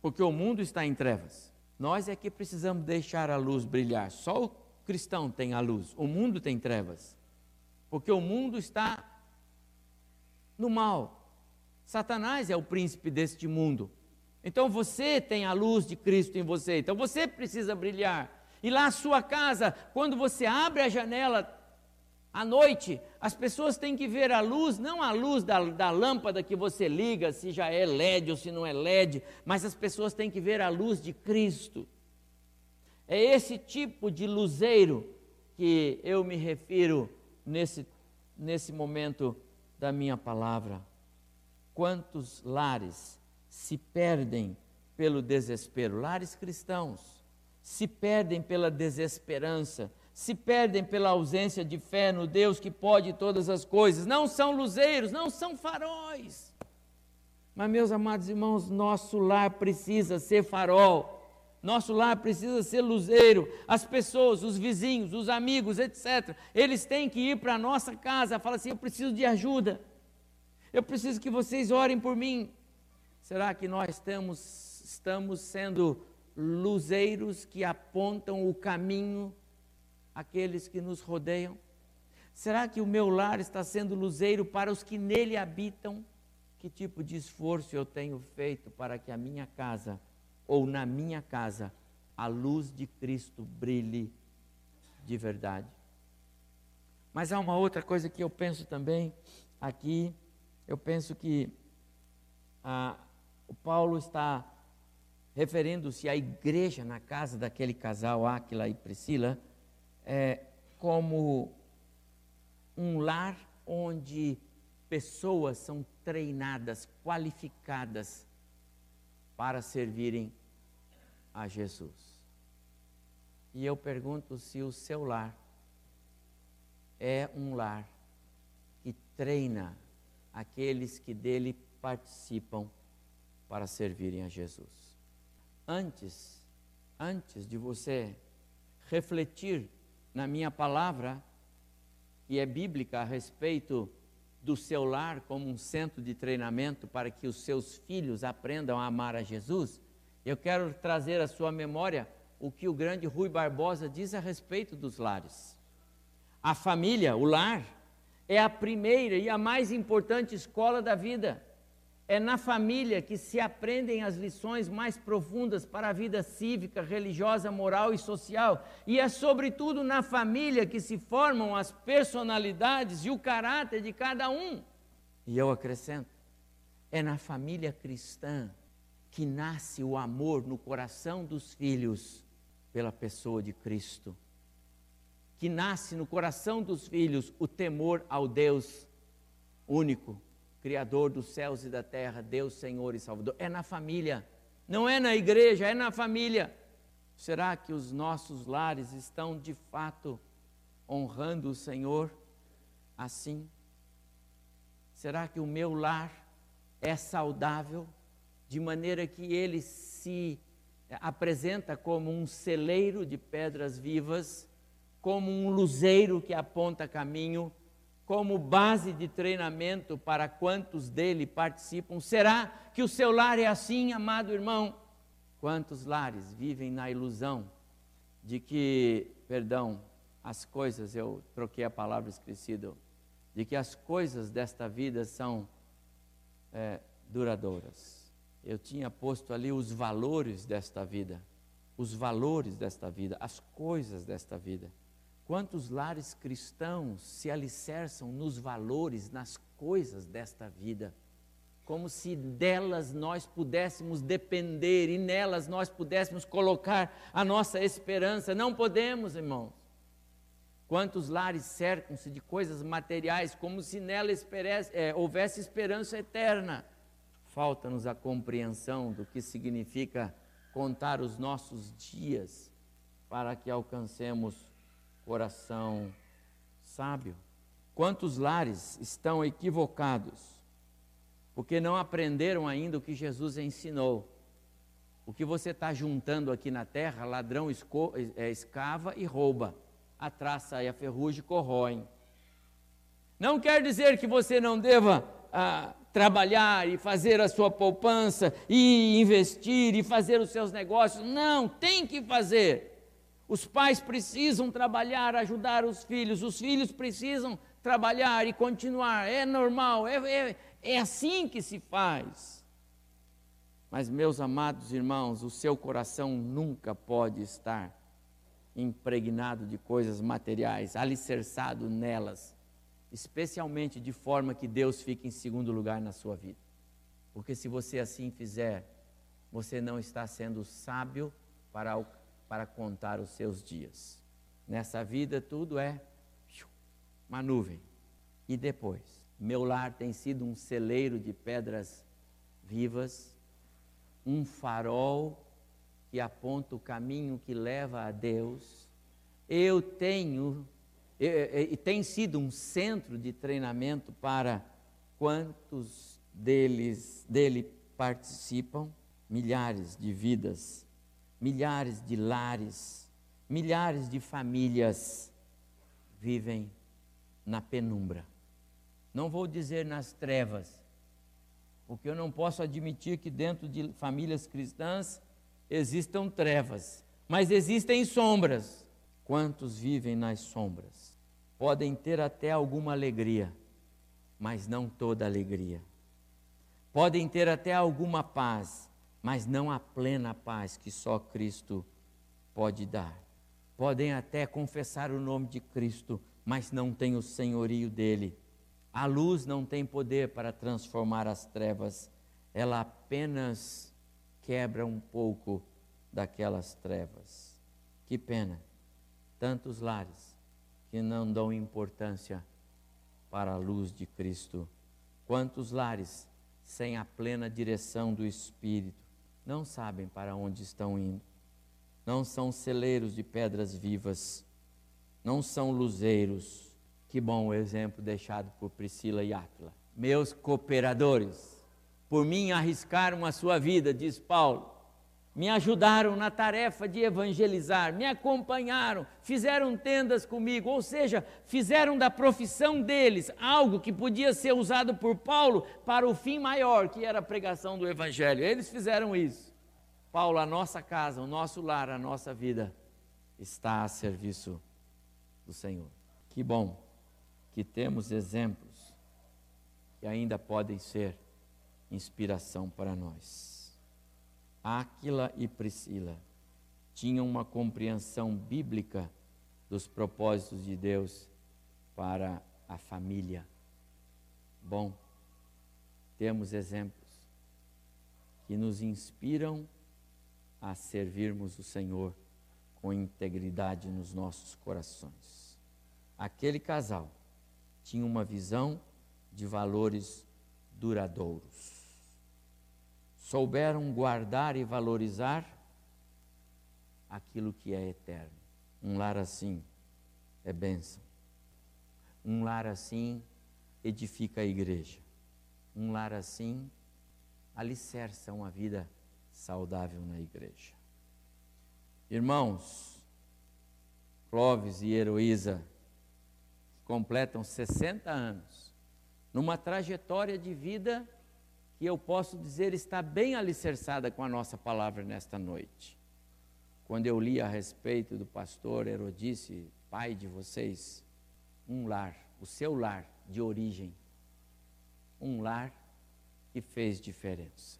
porque 0.00 0.22
o 0.22 0.32
mundo 0.32 0.60
está 0.62 0.84
em 0.84 0.94
trevas. 0.94 1.52
Nós 1.78 2.08
é 2.08 2.16
que 2.16 2.30
precisamos 2.30 2.84
deixar 2.84 3.30
a 3.30 3.36
luz 3.36 3.64
brilhar. 3.64 4.10
Só 4.10 4.44
o 4.44 4.50
cristão 4.84 5.30
tem 5.30 5.52
a 5.52 5.60
luz, 5.60 5.94
o 5.96 6.06
mundo 6.06 6.40
tem 6.40 6.58
trevas, 6.58 7.16
porque 7.88 8.10
o 8.10 8.20
mundo 8.20 8.58
está 8.58 9.04
no 10.58 10.68
mal. 10.68 11.30
Satanás 11.84 12.50
é 12.50 12.56
o 12.56 12.62
príncipe 12.62 13.10
deste 13.10 13.46
mundo. 13.46 13.90
Então 14.42 14.68
você 14.68 15.20
tem 15.20 15.44
a 15.44 15.52
luz 15.52 15.86
de 15.86 15.94
Cristo 15.94 16.36
em 16.36 16.42
você, 16.42 16.78
então 16.78 16.96
você 16.96 17.26
precisa 17.26 17.74
brilhar. 17.74 18.37
E 18.62 18.70
lá 18.70 18.86
a 18.86 18.90
sua 18.90 19.22
casa, 19.22 19.72
quando 19.92 20.16
você 20.16 20.46
abre 20.46 20.82
a 20.82 20.88
janela 20.88 21.54
à 22.32 22.44
noite, 22.44 23.00
as 23.20 23.34
pessoas 23.34 23.76
têm 23.76 23.96
que 23.96 24.06
ver 24.06 24.30
a 24.30 24.40
luz, 24.40 24.78
não 24.78 25.02
a 25.02 25.12
luz 25.12 25.42
da, 25.42 25.64
da 25.64 25.90
lâmpada 25.90 26.42
que 26.42 26.54
você 26.54 26.88
liga, 26.88 27.32
se 27.32 27.52
já 27.52 27.68
é 27.68 27.84
LED 27.84 28.30
ou 28.30 28.36
se 28.36 28.50
não 28.50 28.64
é 28.64 28.72
LED, 28.72 29.22
mas 29.44 29.64
as 29.64 29.74
pessoas 29.74 30.12
têm 30.12 30.30
que 30.30 30.40
ver 30.40 30.60
a 30.60 30.68
luz 30.68 31.00
de 31.00 31.12
Cristo. 31.12 31.86
É 33.06 33.18
esse 33.18 33.56
tipo 33.56 34.10
de 34.10 34.26
luzeiro 34.26 35.14
que 35.56 35.98
eu 36.04 36.22
me 36.22 36.36
refiro 36.36 37.10
nesse, 37.44 37.86
nesse 38.36 38.72
momento 38.72 39.36
da 39.78 39.90
minha 39.90 40.16
palavra. 40.16 40.80
Quantos 41.74 42.42
lares 42.42 43.18
se 43.48 43.78
perdem 43.78 44.56
pelo 44.96 45.22
desespero, 45.22 46.00
lares 46.00 46.34
cristãos, 46.34 47.17
se 47.68 47.86
perdem 47.86 48.40
pela 48.40 48.70
desesperança, 48.70 49.92
se 50.10 50.34
perdem 50.34 50.82
pela 50.82 51.10
ausência 51.10 51.62
de 51.62 51.78
fé 51.78 52.10
no 52.10 52.26
Deus 52.26 52.58
que 52.58 52.70
pode 52.70 53.12
todas 53.12 53.50
as 53.50 53.62
coisas. 53.62 54.06
Não 54.06 54.26
são 54.26 54.52
luzeiros, 54.56 55.12
não 55.12 55.28
são 55.28 55.54
faróis. 55.54 56.54
Mas, 57.54 57.70
meus 57.70 57.92
amados 57.92 58.26
irmãos, 58.26 58.70
nosso 58.70 59.18
lar 59.18 59.50
precisa 59.50 60.18
ser 60.18 60.42
farol, 60.44 61.30
nosso 61.62 61.92
lar 61.92 62.16
precisa 62.16 62.62
ser 62.62 62.80
luzeiro. 62.80 63.46
As 63.68 63.84
pessoas, 63.84 64.42
os 64.42 64.56
vizinhos, 64.56 65.12
os 65.12 65.28
amigos, 65.28 65.78
etc., 65.78 66.34
eles 66.54 66.86
têm 66.86 67.06
que 67.06 67.20
ir 67.20 67.36
para 67.36 67.56
a 67.56 67.58
nossa 67.58 67.94
casa, 67.94 68.38
falar 68.38 68.56
assim: 68.56 68.70
eu 68.70 68.76
preciso 68.76 69.12
de 69.12 69.26
ajuda. 69.26 69.78
Eu 70.72 70.82
preciso 70.82 71.20
que 71.20 71.28
vocês 71.28 71.70
orem 71.70 72.00
por 72.00 72.16
mim. 72.16 72.50
Será 73.20 73.52
que 73.52 73.68
nós 73.68 73.90
estamos, 73.90 74.82
estamos 74.86 75.40
sendo 75.40 76.02
luzeiros 76.38 77.44
que 77.44 77.64
apontam 77.64 78.48
o 78.48 78.54
caminho 78.54 79.34
àqueles 80.14 80.68
que 80.68 80.80
nos 80.80 81.00
rodeiam? 81.00 81.58
Será 82.32 82.68
que 82.68 82.80
o 82.80 82.86
meu 82.86 83.08
lar 83.08 83.40
está 83.40 83.64
sendo 83.64 83.94
luzeiro 83.94 84.44
para 84.44 84.70
os 84.70 84.84
que 84.84 84.96
nele 84.96 85.36
habitam? 85.36 86.04
Que 86.60 86.70
tipo 86.70 87.02
de 87.02 87.16
esforço 87.16 87.74
eu 87.74 87.84
tenho 87.84 88.22
feito 88.36 88.70
para 88.70 88.98
que 88.98 89.10
a 89.10 89.16
minha 89.16 89.46
casa, 89.56 90.00
ou 90.46 90.64
na 90.64 90.86
minha 90.86 91.20
casa, 91.20 91.72
a 92.16 92.28
luz 92.28 92.72
de 92.72 92.86
Cristo 92.86 93.42
brilhe 93.42 94.12
de 95.04 95.16
verdade? 95.16 95.66
Mas 97.12 97.32
há 97.32 97.40
uma 97.40 97.56
outra 97.56 97.82
coisa 97.82 98.08
que 98.08 98.22
eu 98.22 98.30
penso 98.30 98.64
também 98.64 99.12
aqui 99.60 100.14
eu 100.68 100.76
penso 100.76 101.14
que 101.14 101.50
ah, 102.62 102.94
o 103.48 103.54
Paulo 103.54 103.96
está 103.96 104.44
referindo-se 105.38 106.08
à 106.08 106.16
igreja 106.16 106.84
na 106.84 106.98
casa 106.98 107.38
daquele 107.38 107.72
casal, 107.72 108.26
Áquila 108.26 108.68
e 108.68 108.74
Priscila, 108.74 109.38
é, 110.04 110.42
como 110.80 111.54
um 112.76 112.98
lar 112.98 113.38
onde 113.64 114.36
pessoas 114.88 115.56
são 115.56 115.86
treinadas, 116.04 116.88
qualificadas 117.04 118.26
para 119.36 119.62
servirem 119.62 120.32
a 121.32 121.46
Jesus. 121.46 122.20
E 123.54 123.64
eu 123.64 123.76
pergunto 123.76 124.40
se 124.40 124.60
o 124.60 124.72
seu 124.72 125.04
lar 125.04 125.38
é 126.98 127.30
um 127.32 127.54
lar 127.54 127.88
que 128.82 128.92
treina 129.16 129.78
aqueles 130.32 130.98
que 130.98 131.14
dele 131.14 131.56
participam 131.80 132.68
para 133.48 133.68
servirem 133.68 134.24
a 134.24 134.28
Jesus. 134.28 134.87
Antes, 135.70 136.42
antes 136.98 137.46
de 137.46 137.58
você 137.58 138.16
refletir 138.88 139.68
na 140.14 140.26
minha 140.26 140.50
palavra, 140.50 141.22
que 142.26 142.38
é 142.38 142.46
bíblica 142.46 143.00
a 143.00 143.04
respeito 143.04 143.86
do 144.42 144.56
seu 144.56 144.82
lar 144.82 145.20
como 145.20 145.46
um 145.46 145.58
centro 145.58 146.00
de 146.00 146.14
treinamento 146.14 146.86
para 146.86 147.10
que 147.10 147.26
os 147.26 147.44
seus 147.44 147.76
filhos 147.86 148.24
aprendam 148.24 148.78
a 148.78 148.86
amar 148.86 149.14
a 149.14 149.22
Jesus, 149.22 149.78
eu 150.24 150.38
quero 150.38 150.72
trazer 150.72 151.20
à 151.20 151.28
sua 151.28 151.52
memória 151.52 152.08
o 152.40 152.50
que 152.50 152.66
o 152.66 152.72
grande 152.72 153.06
Rui 153.06 153.28
Barbosa 153.28 153.90
diz 153.90 154.14
a 154.14 154.20
respeito 154.20 154.74
dos 154.74 154.96
lares. 154.96 155.54
A 156.42 156.54
família, 156.54 157.14
o 157.14 157.26
lar, 157.26 157.62
é 158.26 158.38
a 158.38 158.48
primeira 158.48 159.16
e 159.16 159.28
a 159.28 159.36
mais 159.36 159.70
importante 159.70 160.34
escola 160.34 160.80
da 160.80 160.94
vida. 160.94 161.42
É 162.10 162.18
na 162.18 162.38
família 162.38 163.02
que 163.02 163.18
se 163.18 163.38
aprendem 163.38 164.02
as 164.02 164.16
lições 164.16 164.66
mais 164.66 164.96
profundas 164.96 165.66
para 165.66 165.90
a 165.90 165.92
vida 165.92 166.22
cívica, 166.22 166.80
religiosa, 166.80 167.50
moral 167.50 167.92
e 167.92 167.98
social. 167.98 168.66
E 168.86 168.98
é, 168.98 169.10
sobretudo, 169.10 169.84
na 169.84 170.02
família 170.02 170.64
que 170.64 170.80
se 170.80 170.96
formam 170.96 171.54
as 171.54 171.70
personalidades 171.70 173.04
e 173.04 173.10
o 173.10 173.18
caráter 173.18 173.82
de 173.82 173.92
cada 173.92 174.30
um. 174.30 174.64
E 175.26 175.36
eu 175.36 175.50
acrescento: 175.50 176.08
é 176.90 177.02
na 177.02 177.18
família 177.18 177.74
cristã 177.74 178.50
que 179.10 179.26
nasce 179.26 179.84
o 179.84 179.94
amor 179.94 180.46
no 180.46 180.56
coração 180.56 181.26
dos 181.26 181.52
filhos 181.52 182.24
pela 182.72 182.90
pessoa 182.90 183.42
de 183.42 183.52
Cristo. 183.52 184.16
Que 185.36 185.50
nasce 185.50 185.94
no 185.94 186.06
coração 186.06 186.62
dos 186.62 186.88
filhos 186.88 187.34
o 187.38 187.46
temor 187.46 188.02
ao 188.08 188.26
Deus 188.26 188.88
único 189.66 190.18
Criador 190.62 191.10
dos 191.10 191.26
céus 191.26 191.64
e 191.64 191.68
da 191.68 191.82
terra, 191.82 192.22
Deus, 192.22 192.54
Senhor 192.54 192.94
e 192.94 193.00
Salvador. 193.00 193.34
É 193.38 193.48
na 193.48 193.62
família, 193.62 194.26
não 194.66 194.88
é 194.88 194.98
na 194.98 195.14
igreja, 195.14 195.66
é 195.66 195.74
na 195.74 195.90
família. 195.90 196.54
Será 197.16 197.56
que 197.56 197.72
os 197.72 197.92
nossos 197.92 198.46
lares 198.46 198.92
estão 198.92 199.38
de 199.38 199.54
fato 199.54 200.20
honrando 200.88 201.50
o 201.50 201.54
Senhor 201.54 202.10
assim? 202.96 203.48
Será 204.94 205.28
que 205.28 205.40
o 205.40 205.46
meu 205.46 205.74
lar 205.74 206.12
é 206.80 206.96
saudável, 206.96 207.86
de 208.48 208.58
maneira 208.58 209.06
que 209.06 209.32
ele 209.32 209.60
se 209.60 210.40
apresenta 211.00 211.76
como 211.76 212.10
um 212.10 212.26
celeiro 212.26 213.04
de 213.04 213.18
pedras 213.18 213.78
vivas, 213.78 214.48
como 215.00 215.30
um 215.30 215.50
luzeiro 215.50 216.20
que 216.20 216.34
aponta 216.34 216.88
caminho, 216.88 217.52
como 218.08 218.38
base 218.38 218.90
de 218.90 219.06
treinamento 219.06 219.98
para 219.98 220.30
quantos 220.30 220.88
dele 220.88 221.26
participam. 221.26 222.00
Será 222.00 222.46
que 222.72 222.82
o 222.82 222.88
seu 222.88 223.12
lar 223.12 223.38
é 223.38 223.46
assim, 223.46 223.92
amado 223.92 224.32
irmão? 224.32 224.74
Quantos 225.42 225.84
lares 225.84 226.32
vivem 226.32 226.70
na 226.70 226.90
ilusão 226.90 227.50
de 228.24 228.40
que, 228.40 229.10
perdão, 229.28 229.82
as 230.24 230.46
coisas, 230.46 230.96
eu 230.96 231.22
troquei 231.34 231.64
a 231.64 231.70
palavra 231.70 232.08
esquecido, 232.08 232.78
de 233.34 233.44
que 233.44 233.54
as 233.54 233.74
coisas 233.74 234.30
desta 234.30 234.66
vida 234.66 235.04
são 235.04 235.46
é, 236.50 236.80
duradouras. 237.10 238.10
Eu 238.42 238.58
tinha 238.58 238.90
posto 238.90 239.34
ali 239.34 239.52
os 239.52 239.70
valores 239.70 240.46
desta 240.46 240.82
vida, 240.82 241.20
os 241.76 241.92
valores 241.92 242.56
desta 242.56 242.90
vida, 242.90 243.18
as 243.20 243.38
coisas 243.54 244.06
desta 244.06 244.38
vida. 244.38 244.70
Quantos 245.28 245.68
lares 245.68 246.14
cristãos 246.14 247.02
se 247.02 247.30
alicerçam 247.30 248.10
nos 248.10 248.38
valores, 248.38 249.10
nas 249.10 249.36
coisas 249.58 250.06
desta 250.06 250.48
vida, 250.48 250.94
como 251.66 251.86
se 251.86 252.16
delas 252.16 252.94
nós 252.94 253.26
pudéssemos 253.26 254.00
depender 254.00 254.88
e 254.88 254.96
nelas 254.96 255.46
nós 255.46 255.68
pudéssemos 255.68 256.24
colocar 256.24 256.90
a 257.12 257.26
nossa 257.26 257.60
esperança. 257.62 258.34
Não 258.34 258.54
podemos, 258.54 259.16
irmãos. 259.16 259.52
Quantos 260.66 261.10
lares 261.10 261.44
cercam-se 261.44 262.08
de 262.08 262.22
coisas 262.22 262.62
materiais, 262.62 263.34
como 263.34 263.62
se 263.62 263.80
nela 263.80 264.10
é, 264.72 264.94
houvesse 264.94 265.40
esperança 265.40 265.98
eterna? 265.98 266.64
Falta-nos 267.26 267.86
a 267.86 267.94
compreensão 267.94 268.94
do 268.94 269.04
que 269.04 269.20
significa 269.20 270.14
contar 270.54 271.02
os 271.02 271.18
nossos 271.18 271.76
dias 271.76 272.50
para 273.10 273.36
que 273.36 273.50
alcancemos 273.50 274.47
coração 275.08 275.90
sábio. 276.62 277.16
Quantos 277.74 278.18
lares 278.18 278.78
estão 278.78 279.24
equivocados 279.24 280.36
porque 281.34 281.60
não 281.60 281.76
aprenderam 281.76 282.46
ainda 282.46 282.76
o 282.76 282.80
que 282.80 282.94
Jesus 282.94 283.38
ensinou? 283.38 284.06
O 285.06 285.12
que 285.14 285.24
você 285.24 285.50
está 285.50 285.72
juntando 285.72 286.30
aqui 286.30 286.50
na 286.50 286.66
terra, 286.66 287.06
ladrão 287.06 287.48
é, 288.16 288.30
escava 288.30 288.92
e 288.98 289.06
rouba, 289.06 289.54
a 289.98 290.10
traça 290.10 290.62
e 290.62 290.68
a 290.68 290.74
ferrugem 290.74 291.22
corroem. 291.22 291.88
Não 293.18 293.40
quer 293.40 293.62
dizer 293.62 293.96
que 293.96 294.06
você 294.06 294.38
não 294.38 294.58
deva 294.58 295.08
ah, 295.32 295.72
trabalhar 295.90 296.68
e 296.68 296.76
fazer 296.76 297.18
a 297.18 297.28
sua 297.28 297.50
poupança 297.50 298.34
e 298.46 299.00
investir 299.00 299.74
e 299.74 299.82
fazer 299.82 300.20
os 300.20 300.28
seus 300.28 300.52
negócios. 300.52 301.02
Não, 301.02 301.48
tem 301.48 301.86
que 301.86 302.02
fazer. 302.02 302.77
Os 303.28 303.44
pais 303.44 303.78
precisam 303.78 304.50
trabalhar, 304.50 305.14
ajudar 305.14 305.64
os 305.64 305.84
filhos, 305.84 306.22
os 306.22 306.38
filhos 306.38 306.72
precisam 306.72 307.38
trabalhar 307.62 308.26
e 308.26 308.32
continuar. 308.32 309.06
É 309.06 309.26
normal, 309.26 309.86
é, 309.86 309.96
é, 310.30 310.36
é 310.62 310.78
assim 310.78 311.28
que 311.28 311.42
se 311.42 311.60
faz. 311.60 312.42
Mas, 313.70 313.90
meus 313.90 314.18
amados 314.18 314.72
irmãos, 314.72 315.22
o 315.22 315.28
seu 315.28 315.54
coração 315.54 316.16
nunca 316.16 316.74
pode 316.74 317.20
estar 317.20 317.76
impregnado 318.56 319.46
de 319.46 319.58
coisas 319.58 320.00
materiais, 320.00 320.74
alicerçado 320.74 321.68
nelas, 321.68 322.34
especialmente 322.90 323.78
de 323.78 323.92
forma 323.92 324.34
que 324.34 324.48
Deus 324.48 324.80
fique 324.80 325.06
em 325.06 325.10
segundo 325.10 325.52
lugar 325.52 325.82
na 325.82 325.92
sua 325.92 326.16
vida. 326.16 326.38
Porque 327.12 327.34
se 327.34 327.46
você 327.46 327.78
assim 327.78 328.10
fizer, 328.10 328.66
você 329.30 329.60
não 329.60 329.78
está 329.78 330.06
sendo 330.06 330.44
sábio 330.44 331.12
para 331.52 331.72
alcançar 331.72 331.97
para 332.28 332.46
contar 332.46 333.00
os 333.00 333.10
seus 333.10 333.42
dias. 333.42 333.98
Nessa 334.46 334.84
vida 334.84 335.20
tudo 335.20 335.58
é 335.58 335.80
uma 337.08 337.22
nuvem. 337.22 337.60
E 338.28 338.36
depois, 338.36 338.82
meu 339.18 339.42
lar 339.44 339.72
tem 339.72 339.92
sido 339.92 340.24
um 340.24 340.36
celeiro 340.36 340.98
de 340.98 341.12
pedras 341.12 341.84
vivas, 342.44 343.16
um 344.04 344.24
farol 344.24 345.26
que 345.90 345.98
aponta 345.98 346.54
o 346.54 346.60
caminho 346.60 347.20
que 347.24 347.32
leva 347.32 347.82
a 347.82 347.90
Deus. 347.90 348.68
Eu 349.28 349.62
tenho 349.62 350.46
e 351.00 351.56
tem 351.56 351.82
sido 351.82 352.18
um 352.18 352.30
centro 352.30 352.98
de 352.98 353.12
treinamento 353.12 353.92
para 353.92 354.44
quantos 354.98 355.98
deles 356.12 357.06
dele 357.08 357.50
participam, 357.76 358.68
milhares 359.08 359.76
de 359.76 359.92
vidas 359.92 360.67
milhares 361.20 361.84
de 361.84 361.96
lares, 361.96 362.88
milhares 363.28 363.88
de 363.88 364.00
famílias 364.00 365.12
vivem 366.00 366.50
na 367.26 367.40
penumbra. 367.40 368.04
Não 368.94 369.10
vou 369.10 369.26
dizer 369.26 369.64
nas 369.66 369.92
trevas, 369.92 370.62
porque 371.66 371.88
eu 371.88 371.94
não 371.94 372.10
posso 372.10 372.42
admitir 372.42 372.98
que 372.98 373.10
dentro 373.10 373.48
de 373.48 373.72
famílias 373.74 374.26
cristãs 374.26 375.00
existam 375.50 376.08
trevas, 376.08 376.84
mas 377.06 377.30
existem 377.30 377.84
sombras. 377.84 378.66
Quantos 379.04 379.58
vivem 379.58 379.96
nas 379.96 380.20
sombras? 380.20 380.94
Podem 381.38 381.74
ter 381.74 382.00
até 382.00 382.30
alguma 382.30 382.72
alegria, 382.72 383.32
mas 384.18 384.46
não 384.46 384.68
toda 384.68 385.06
alegria. 385.06 385.62
Podem 386.72 387.08
ter 387.08 387.28
até 387.28 387.54
alguma 387.54 388.02
paz, 388.02 388.67
mas 389.02 389.26
não 389.26 389.50
a 389.50 389.58
plena 389.60 390.14
paz 390.14 390.56
que 390.56 390.70
só 390.70 390.98
Cristo 390.98 391.64
pode 392.34 392.66
dar. 392.66 392.96
Podem 393.56 393.92
até 393.92 394.26
confessar 394.26 394.90
o 394.90 395.00
nome 395.00 395.26
de 395.26 395.40
Cristo, 395.40 396.00
mas 396.24 396.52
não 396.52 396.72
têm 396.72 396.96
o 396.96 397.02
senhorio 397.02 397.70
dele. 397.70 398.16
A 398.72 398.86
luz 398.86 399.26
não 399.26 399.44
tem 399.44 399.64
poder 399.64 400.10
para 400.10 400.32
transformar 400.32 401.06
as 401.06 401.24
trevas, 401.24 401.90
ela 402.32 402.60
apenas 402.60 403.74
quebra 404.22 404.64
um 404.64 404.78
pouco 404.78 405.42
daquelas 405.92 406.54
trevas. 406.54 407.36
Que 407.86 407.96
pena, 407.96 408.40
tantos 409.18 409.60
lares 409.60 410.16
que 410.70 410.82
não 410.82 411.10
dão 411.10 411.32
importância 411.32 412.24
para 413.10 413.32
a 413.32 413.38
luz 413.38 413.72
de 413.72 413.86
Cristo. 413.86 414.48
Quantos 415.06 415.50
lares 415.50 416.06
sem 416.44 416.76
a 416.76 416.84
plena 416.84 417.28
direção 417.28 417.94
do 417.94 418.04
Espírito 418.06 418.87
não 419.28 419.44
sabem 419.44 419.86
para 419.86 420.16
onde 420.16 420.42
estão 420.42 420.78
indo. 420.78 421.02
Não 421.84 422.02
são 422.02 422.32
celeiros 422.32 422.94
de 422.94 423.02
pedras 423.02 423.54
vivas, 423.54 424.24
não 425.04 425.22
são 425.22 425.50
luzeiros, 425.50 426.48
Que 426.88 427.02
bom 427.02 427.34
exemplo 427.34 427.84
deixado 427.84 428.32
por 428.40 428.48
Priscila 428.48 429.04
e 429.04 429.12
Áquila. 429.12 429.52
Meus 429.76 430.14
cooperadores, 430.14 431.44
por 431.86 432.06
mim 432.06 432.32
arriscaram 432.32 433.04
a 433.04 433.12
sua 433.12 433.38
vida, 433.38 433.74
diz 433.74 433.98
Paulo. 433.98 434.50
Me 435.18 435.28
ajudaram 435.28 435.96
na 435.96 436.12
tarefa 436.12 436.68
de 436.68 436.78
evangelizar, 436.78 437.74
me 437.74 437.84
acompanharam, 437.84 438.86
fizeram 439.02 439.56
tendas 439.56 440.06
comigo, 440.06 440.48
ou 440.48 440.62
seja, 440.62 441.04
fizeram 441.26 441.76
da 441.76 441.90
profissão 441.90 442.62
deles 442.62 443.10
algo 443.20 443.58
que 443.58 443.72
podia 443.72 444.14
ser 444.14 444.32
usado 444.32 444.76
por 444.76 444.94
Paulo 444.94 445.44
para 445.66 445.88
o 445.88 445.92
fim 445.92 446.20
maior, 446.20 446.68
que 446.68 446.84
era 446.84 447.00
a 447.00 447.02
pregação 447.02 447.58
do 447.58 447.68
evangelho. 447.68 448.22
Eles 448.22 448.48
fizeram 448.48 448.94
isso. 448.94 449.34
Paulo, 449.90 450.18
a 450.18 450.24
nossa 450.24 450.62
casa, 450.62 451.00
o 451.00 451.06
nosso 451.08 451.40
lar, 451.40 451.68
a 451.68 451.78
nossa 451.80 452.14
vida 452.14 452.54
está 453.18 453.64
a 453.64 453.68
serviço 453.68 454.40
do 455.26 455.32
Senhor. 455.32 455.66
Que 456.10 456.22
bom 456.22 456.62
que 457.32 457.42
temos 457.42 457.90
exemplos 457.90 458.72
que 459.80 459.86
ainda 459.88 460.16
podem 460.16 460.60
ser 460.60 460.96
inspiração 461.72 462.48
para 462.48 462.76
nós. 462.76 463.27
Áquila 464.48 465.12
e 465.14 465.28
Priscila 465.28 466.00
tinham 466.72 467.06
uma 467.06 467.22
compreensão 467.22 468.16
bíblica 468.16 468.90
dos 469.50 469.68
propósitos 469.68 470.42
de 470.42 470.56
Deus 470.56 471.06
para 471.76 472.22
a 472.48 472.56
família. 472.56 473.26
Bom, 474.42 474.72
temos 475.98 476.32
exemplos 476.32 476.88
que 478.26 478.38
nos 478.38 478.62
inspiram 478.62 479.46
a 480.40 480.54
servirmos 480.54 481.38
o 481.38 481.42
Senhor 481.42 481.94
com 482.54 482.72
integridade 482.72 483.68
nos 483.68 483.92
nossos 483.92 484.34
corações. 484.36 485.38
Aquele 485.98 486.40
casal 486.40 486.90
tinha 487.62 487.84
uma 487.84 488.02
visão 488.02 488.58
de 489.12 489.26
valores 489.26 490.06
duradouros. 490.52 491.57
Souberam 493.08 493.72
guardar 493.72 494.36
e 494.36 494.44
valorizar 494.44 495.24
aquilo 496.90 497.32
que 497.32 497.54
é 497.54 497.70
eterno. 497.70 498.12
Um 498.62 498.76
lar 498.76 498.98
assim 498.98 499.42
é 500.22 500.30
bênção. 500.30 500.82
Um 502.04 502.22
lar 502.22 502.46
assim 502.46 503.02
edifica 503.64 504.20
a 504.20 504.26
igreja. 504.26 504.78
Um 505.56 505.72
lar 505.72 505.94
assim 505.94 506.50
alicerça 507.34 508.12
uma 508.12 508.30
vida 508.30 508.68
saudável 509.10 509.80
na 509.86 509.98
igreja. 509.98 510.52
Irmãos, 511.90 512.78
Clóvis 514.10 514.60
e 514.60 514.70
Heloísa 514.70 515.42
completam 516.62 517.24
60 517.24 517.90
anos, 517.90 518.54
numa 519.14 519.38
trajetória 519.38 520.18
de 520.18 520.34
vida 520.34 520.86
que 521.58 521.66
eu 521.66 521.76
posso 521.76 522.16
dizer 522.16 522.54
está 522.54 522.80
bem 522.80 523.14
alicerçada 523.14 523.90
com 523.90 524.02
a 524.02 524.08
nossa 524.08 524.38
palavra 524.38 524.84
nesta 524.84 525.18
noite. 525.18 525.76
Quando 526.64 526.86
eu 526.86 527.00
li 527.00 527.20
a 527.20 527.26
respeito 527.26 527.96
do 527.96 528.06
pastor 528.06 528.66
Herodice, 528.66 529.50
pai 529.70 529.94
de 529.94 530.06
vocês, 530.06 530.84
um 531.48 531.66
lar, 531.66 531.96
o 532.20 532.26
seu 532.26 532.54
lar 532.54 532.88
de 533.08 533.20
origem, 533.20 533.74
um 535.00 535.20
lar 535.20 535.52
que 536.32 536.40
fez 536.40 536.80
diferença. 536.80 537.58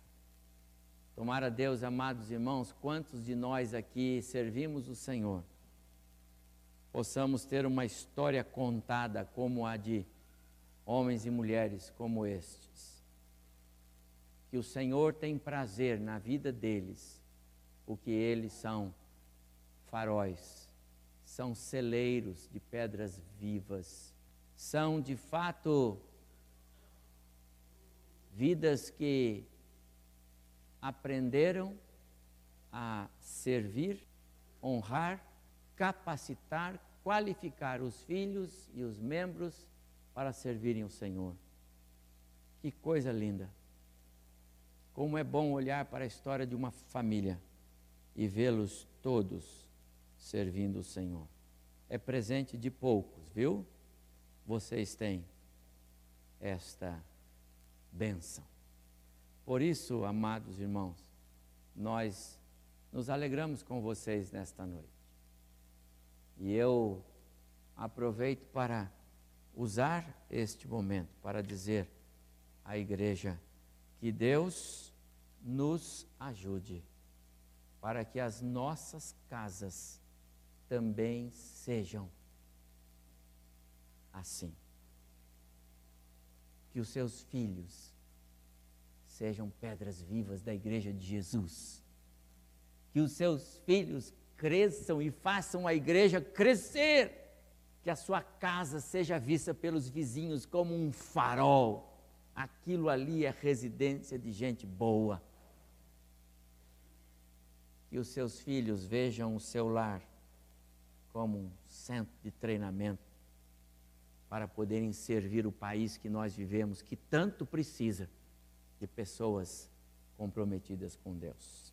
Tomara 1.17 1.51
Deus, 1.51 1.83
amados 1.83 2.31
irmãos, 2.31 2.73
quantos 2.81 3.25
de 3.25 3.35
nós 3.35 3.75
aqui 3.75 4.23
servimos 4.23 4.89
o 4.89 4.95
Senhor 4.95 5.43
possamos 6.93 7.45
ter 7.45 7.67
uma 7.67 7.85
história 7.85 8.43
contada 8.43 9.25
como 9.25 9.67
a 9.67 9.77
de 9.77 10.05
homens 10.85 11.27
e 11.27 11.31
mulheres 11.31 11.93
como 11.97 12.27
estes. 12.27 12.98
Que 14.51 14.57
o 14.57 14.63
Senhor 14.63 15.15
tem 15.15 15.39
prazer 15.39 16.01
na 16.01 16.19
vida 16.19 16.51
deles, 16.53 17.23
porque 17.85 18.11
eles 18.11 18.53
são 18.53 18.95
faróis, 19.87 20.69
são 21.25 21.55
celeiros 21.55 22.49
de 22.51 22.59
pedras 22.59 23.21
vivas, 23.39 24.15
são 24.57 25.01
de 25.01 25.17
fato 25.17 26.01
vidas 28.33 28.91
que 28.91 29.45
aprenderam 30.81 31.77
a 32.73 33.09
servir, 33.21 34.07
honrar 34.63 35.29
capacitar, 35.79 36.77
qualificar 37.05 37.81
os 37.81 38.03
filhos 38.03 38.69
e 38.75 38.83
os 38.83 38.99
membros 38.99 39.67
para 40.13 40.33
servirem 40.33 40.83
o 40.83 40.91
Senhor. 40.91 41.35
Que 42.61 42.73
coisa 42.73 43.13
linda! 43.13 43.49
Como 44.99 45.17
é 45.17 45.23
bom 45.23 45.53
olhar 45.53 45.85
para 45.85 46.03
a 46.03 46.07
história 46.09 46.45
de 46.45 46.57
uma 46.57 46.73
família 46.73 47.41
e 48.17 48.27
vê-los 48.27 48.85
todos 49.01 49.71
servindo 50.17 50.81
o 50.81 50.83
Senhor. 50.83 51.25
É 51.89 51.97
presente 51.97 52.59
de 52.59 52.69
poucos, 52.69 53.23
viu? 53.33 53.65
Vocês 54.45 54.97
têm 54.97 55.25
esta 56.41 57.01
bênção. 57.93 58.43
Por 59.47 59.63
isso, 59.63 60.05
amados 60.05 60.59
irmãos, 60.59 60.99
nós 61.77 62.37
nos 62.91 63.09
alegramos 63.09 63.63
com 63.63 63.81
vocês 63.81 64.33
nesta 64.33 64.67
noite. 64.67 65.07
E 66.37 66.53
eu 66.53 67.05
aproveito 67.77 68.45
para 68.49 68.91
usar 69.55 70.27
este 70.29 70.67
momento 70.67 71.15
para 71.23 71.41
dizer 71.41 71.89
à 72.65 72.77
igreja 72.77 73.39
que 73.99 74.13
Deus 74.13 74.93
nos 75.43 76.07
ajude 76.19 76.85
para 77.81 78.05
que 78.05 78.19
as 78.21 78.41
nossas 78.41 79.15
casas 79.29 80.01
também 80.69 81.31
sejam 81.31 82.11
assim. 84.13 84.55
Que 86.71 86.81
os 86.81 86.89
seus 86.89 87.23
filhos 87.23 87.95
sejam 89.07 89.51
pedras 89.61 90.01
vivas 90.03 90.43
da 90.43 90.55
igreja 90.55 90.93
de 90.93 91.05
Jesus. 91.05 91.83
Que 92.93 93.01
os 93.01 93.13
seus 93.13 93.59
filhos 93.59 94.13
cresçam 94.37 95.01
e 95.01 95.11
façam 95.11 95.67
a 95.67 95.75
igreja 95.75 96.21
crescer. 96.21 97.27
Que 97.83 97.91
a 97.91 97.97
sua 97.97 98.23
casa 98.23 98.81
seja 98.81 99.19
vista 99.19 99.55
pelos 99.55 99.89
vizinhos 99.89 100.45
como 100.45 100.75
um 100.75 100.93
farol. 100.93 101.88
Aquilo 102.39 102.89
ali 102.89 103.25
é 103.25 103.31
residência 103.31 104.17
de 104.17 104.31
gente 104.31 104.65
boa. 104.65 105.21
Que 107.91 107.99
os 107.99 108.07
seus 108.07 108.39
filhos 108.39 108.87
vejam 108.87 109.35
o 109.35 109.41
seu 109.41 109.67
lar 109.67 110.01
como 111.13 111.37
um 111.37 111.51
centro 111.67 112.15
de 112.23 112.31
treinamento 112.31 113.03
para 114.29 114.47
poderem 114.47 114.93
servir 114.93 115.49
o 115.49 115.51
país 115.51 115.97
que 115.97 116.09
nós 116.09 116.37
vivemos, 116.37 116.81
que 116.81 116.95
tanto 116.95 117.45
precisa 117.45 118.09
de 118.79 118.87
pessoas 118.87 119.69
comprometidas 120.17 120.95
com 120.95 121.19
Deus. 121.19 121.68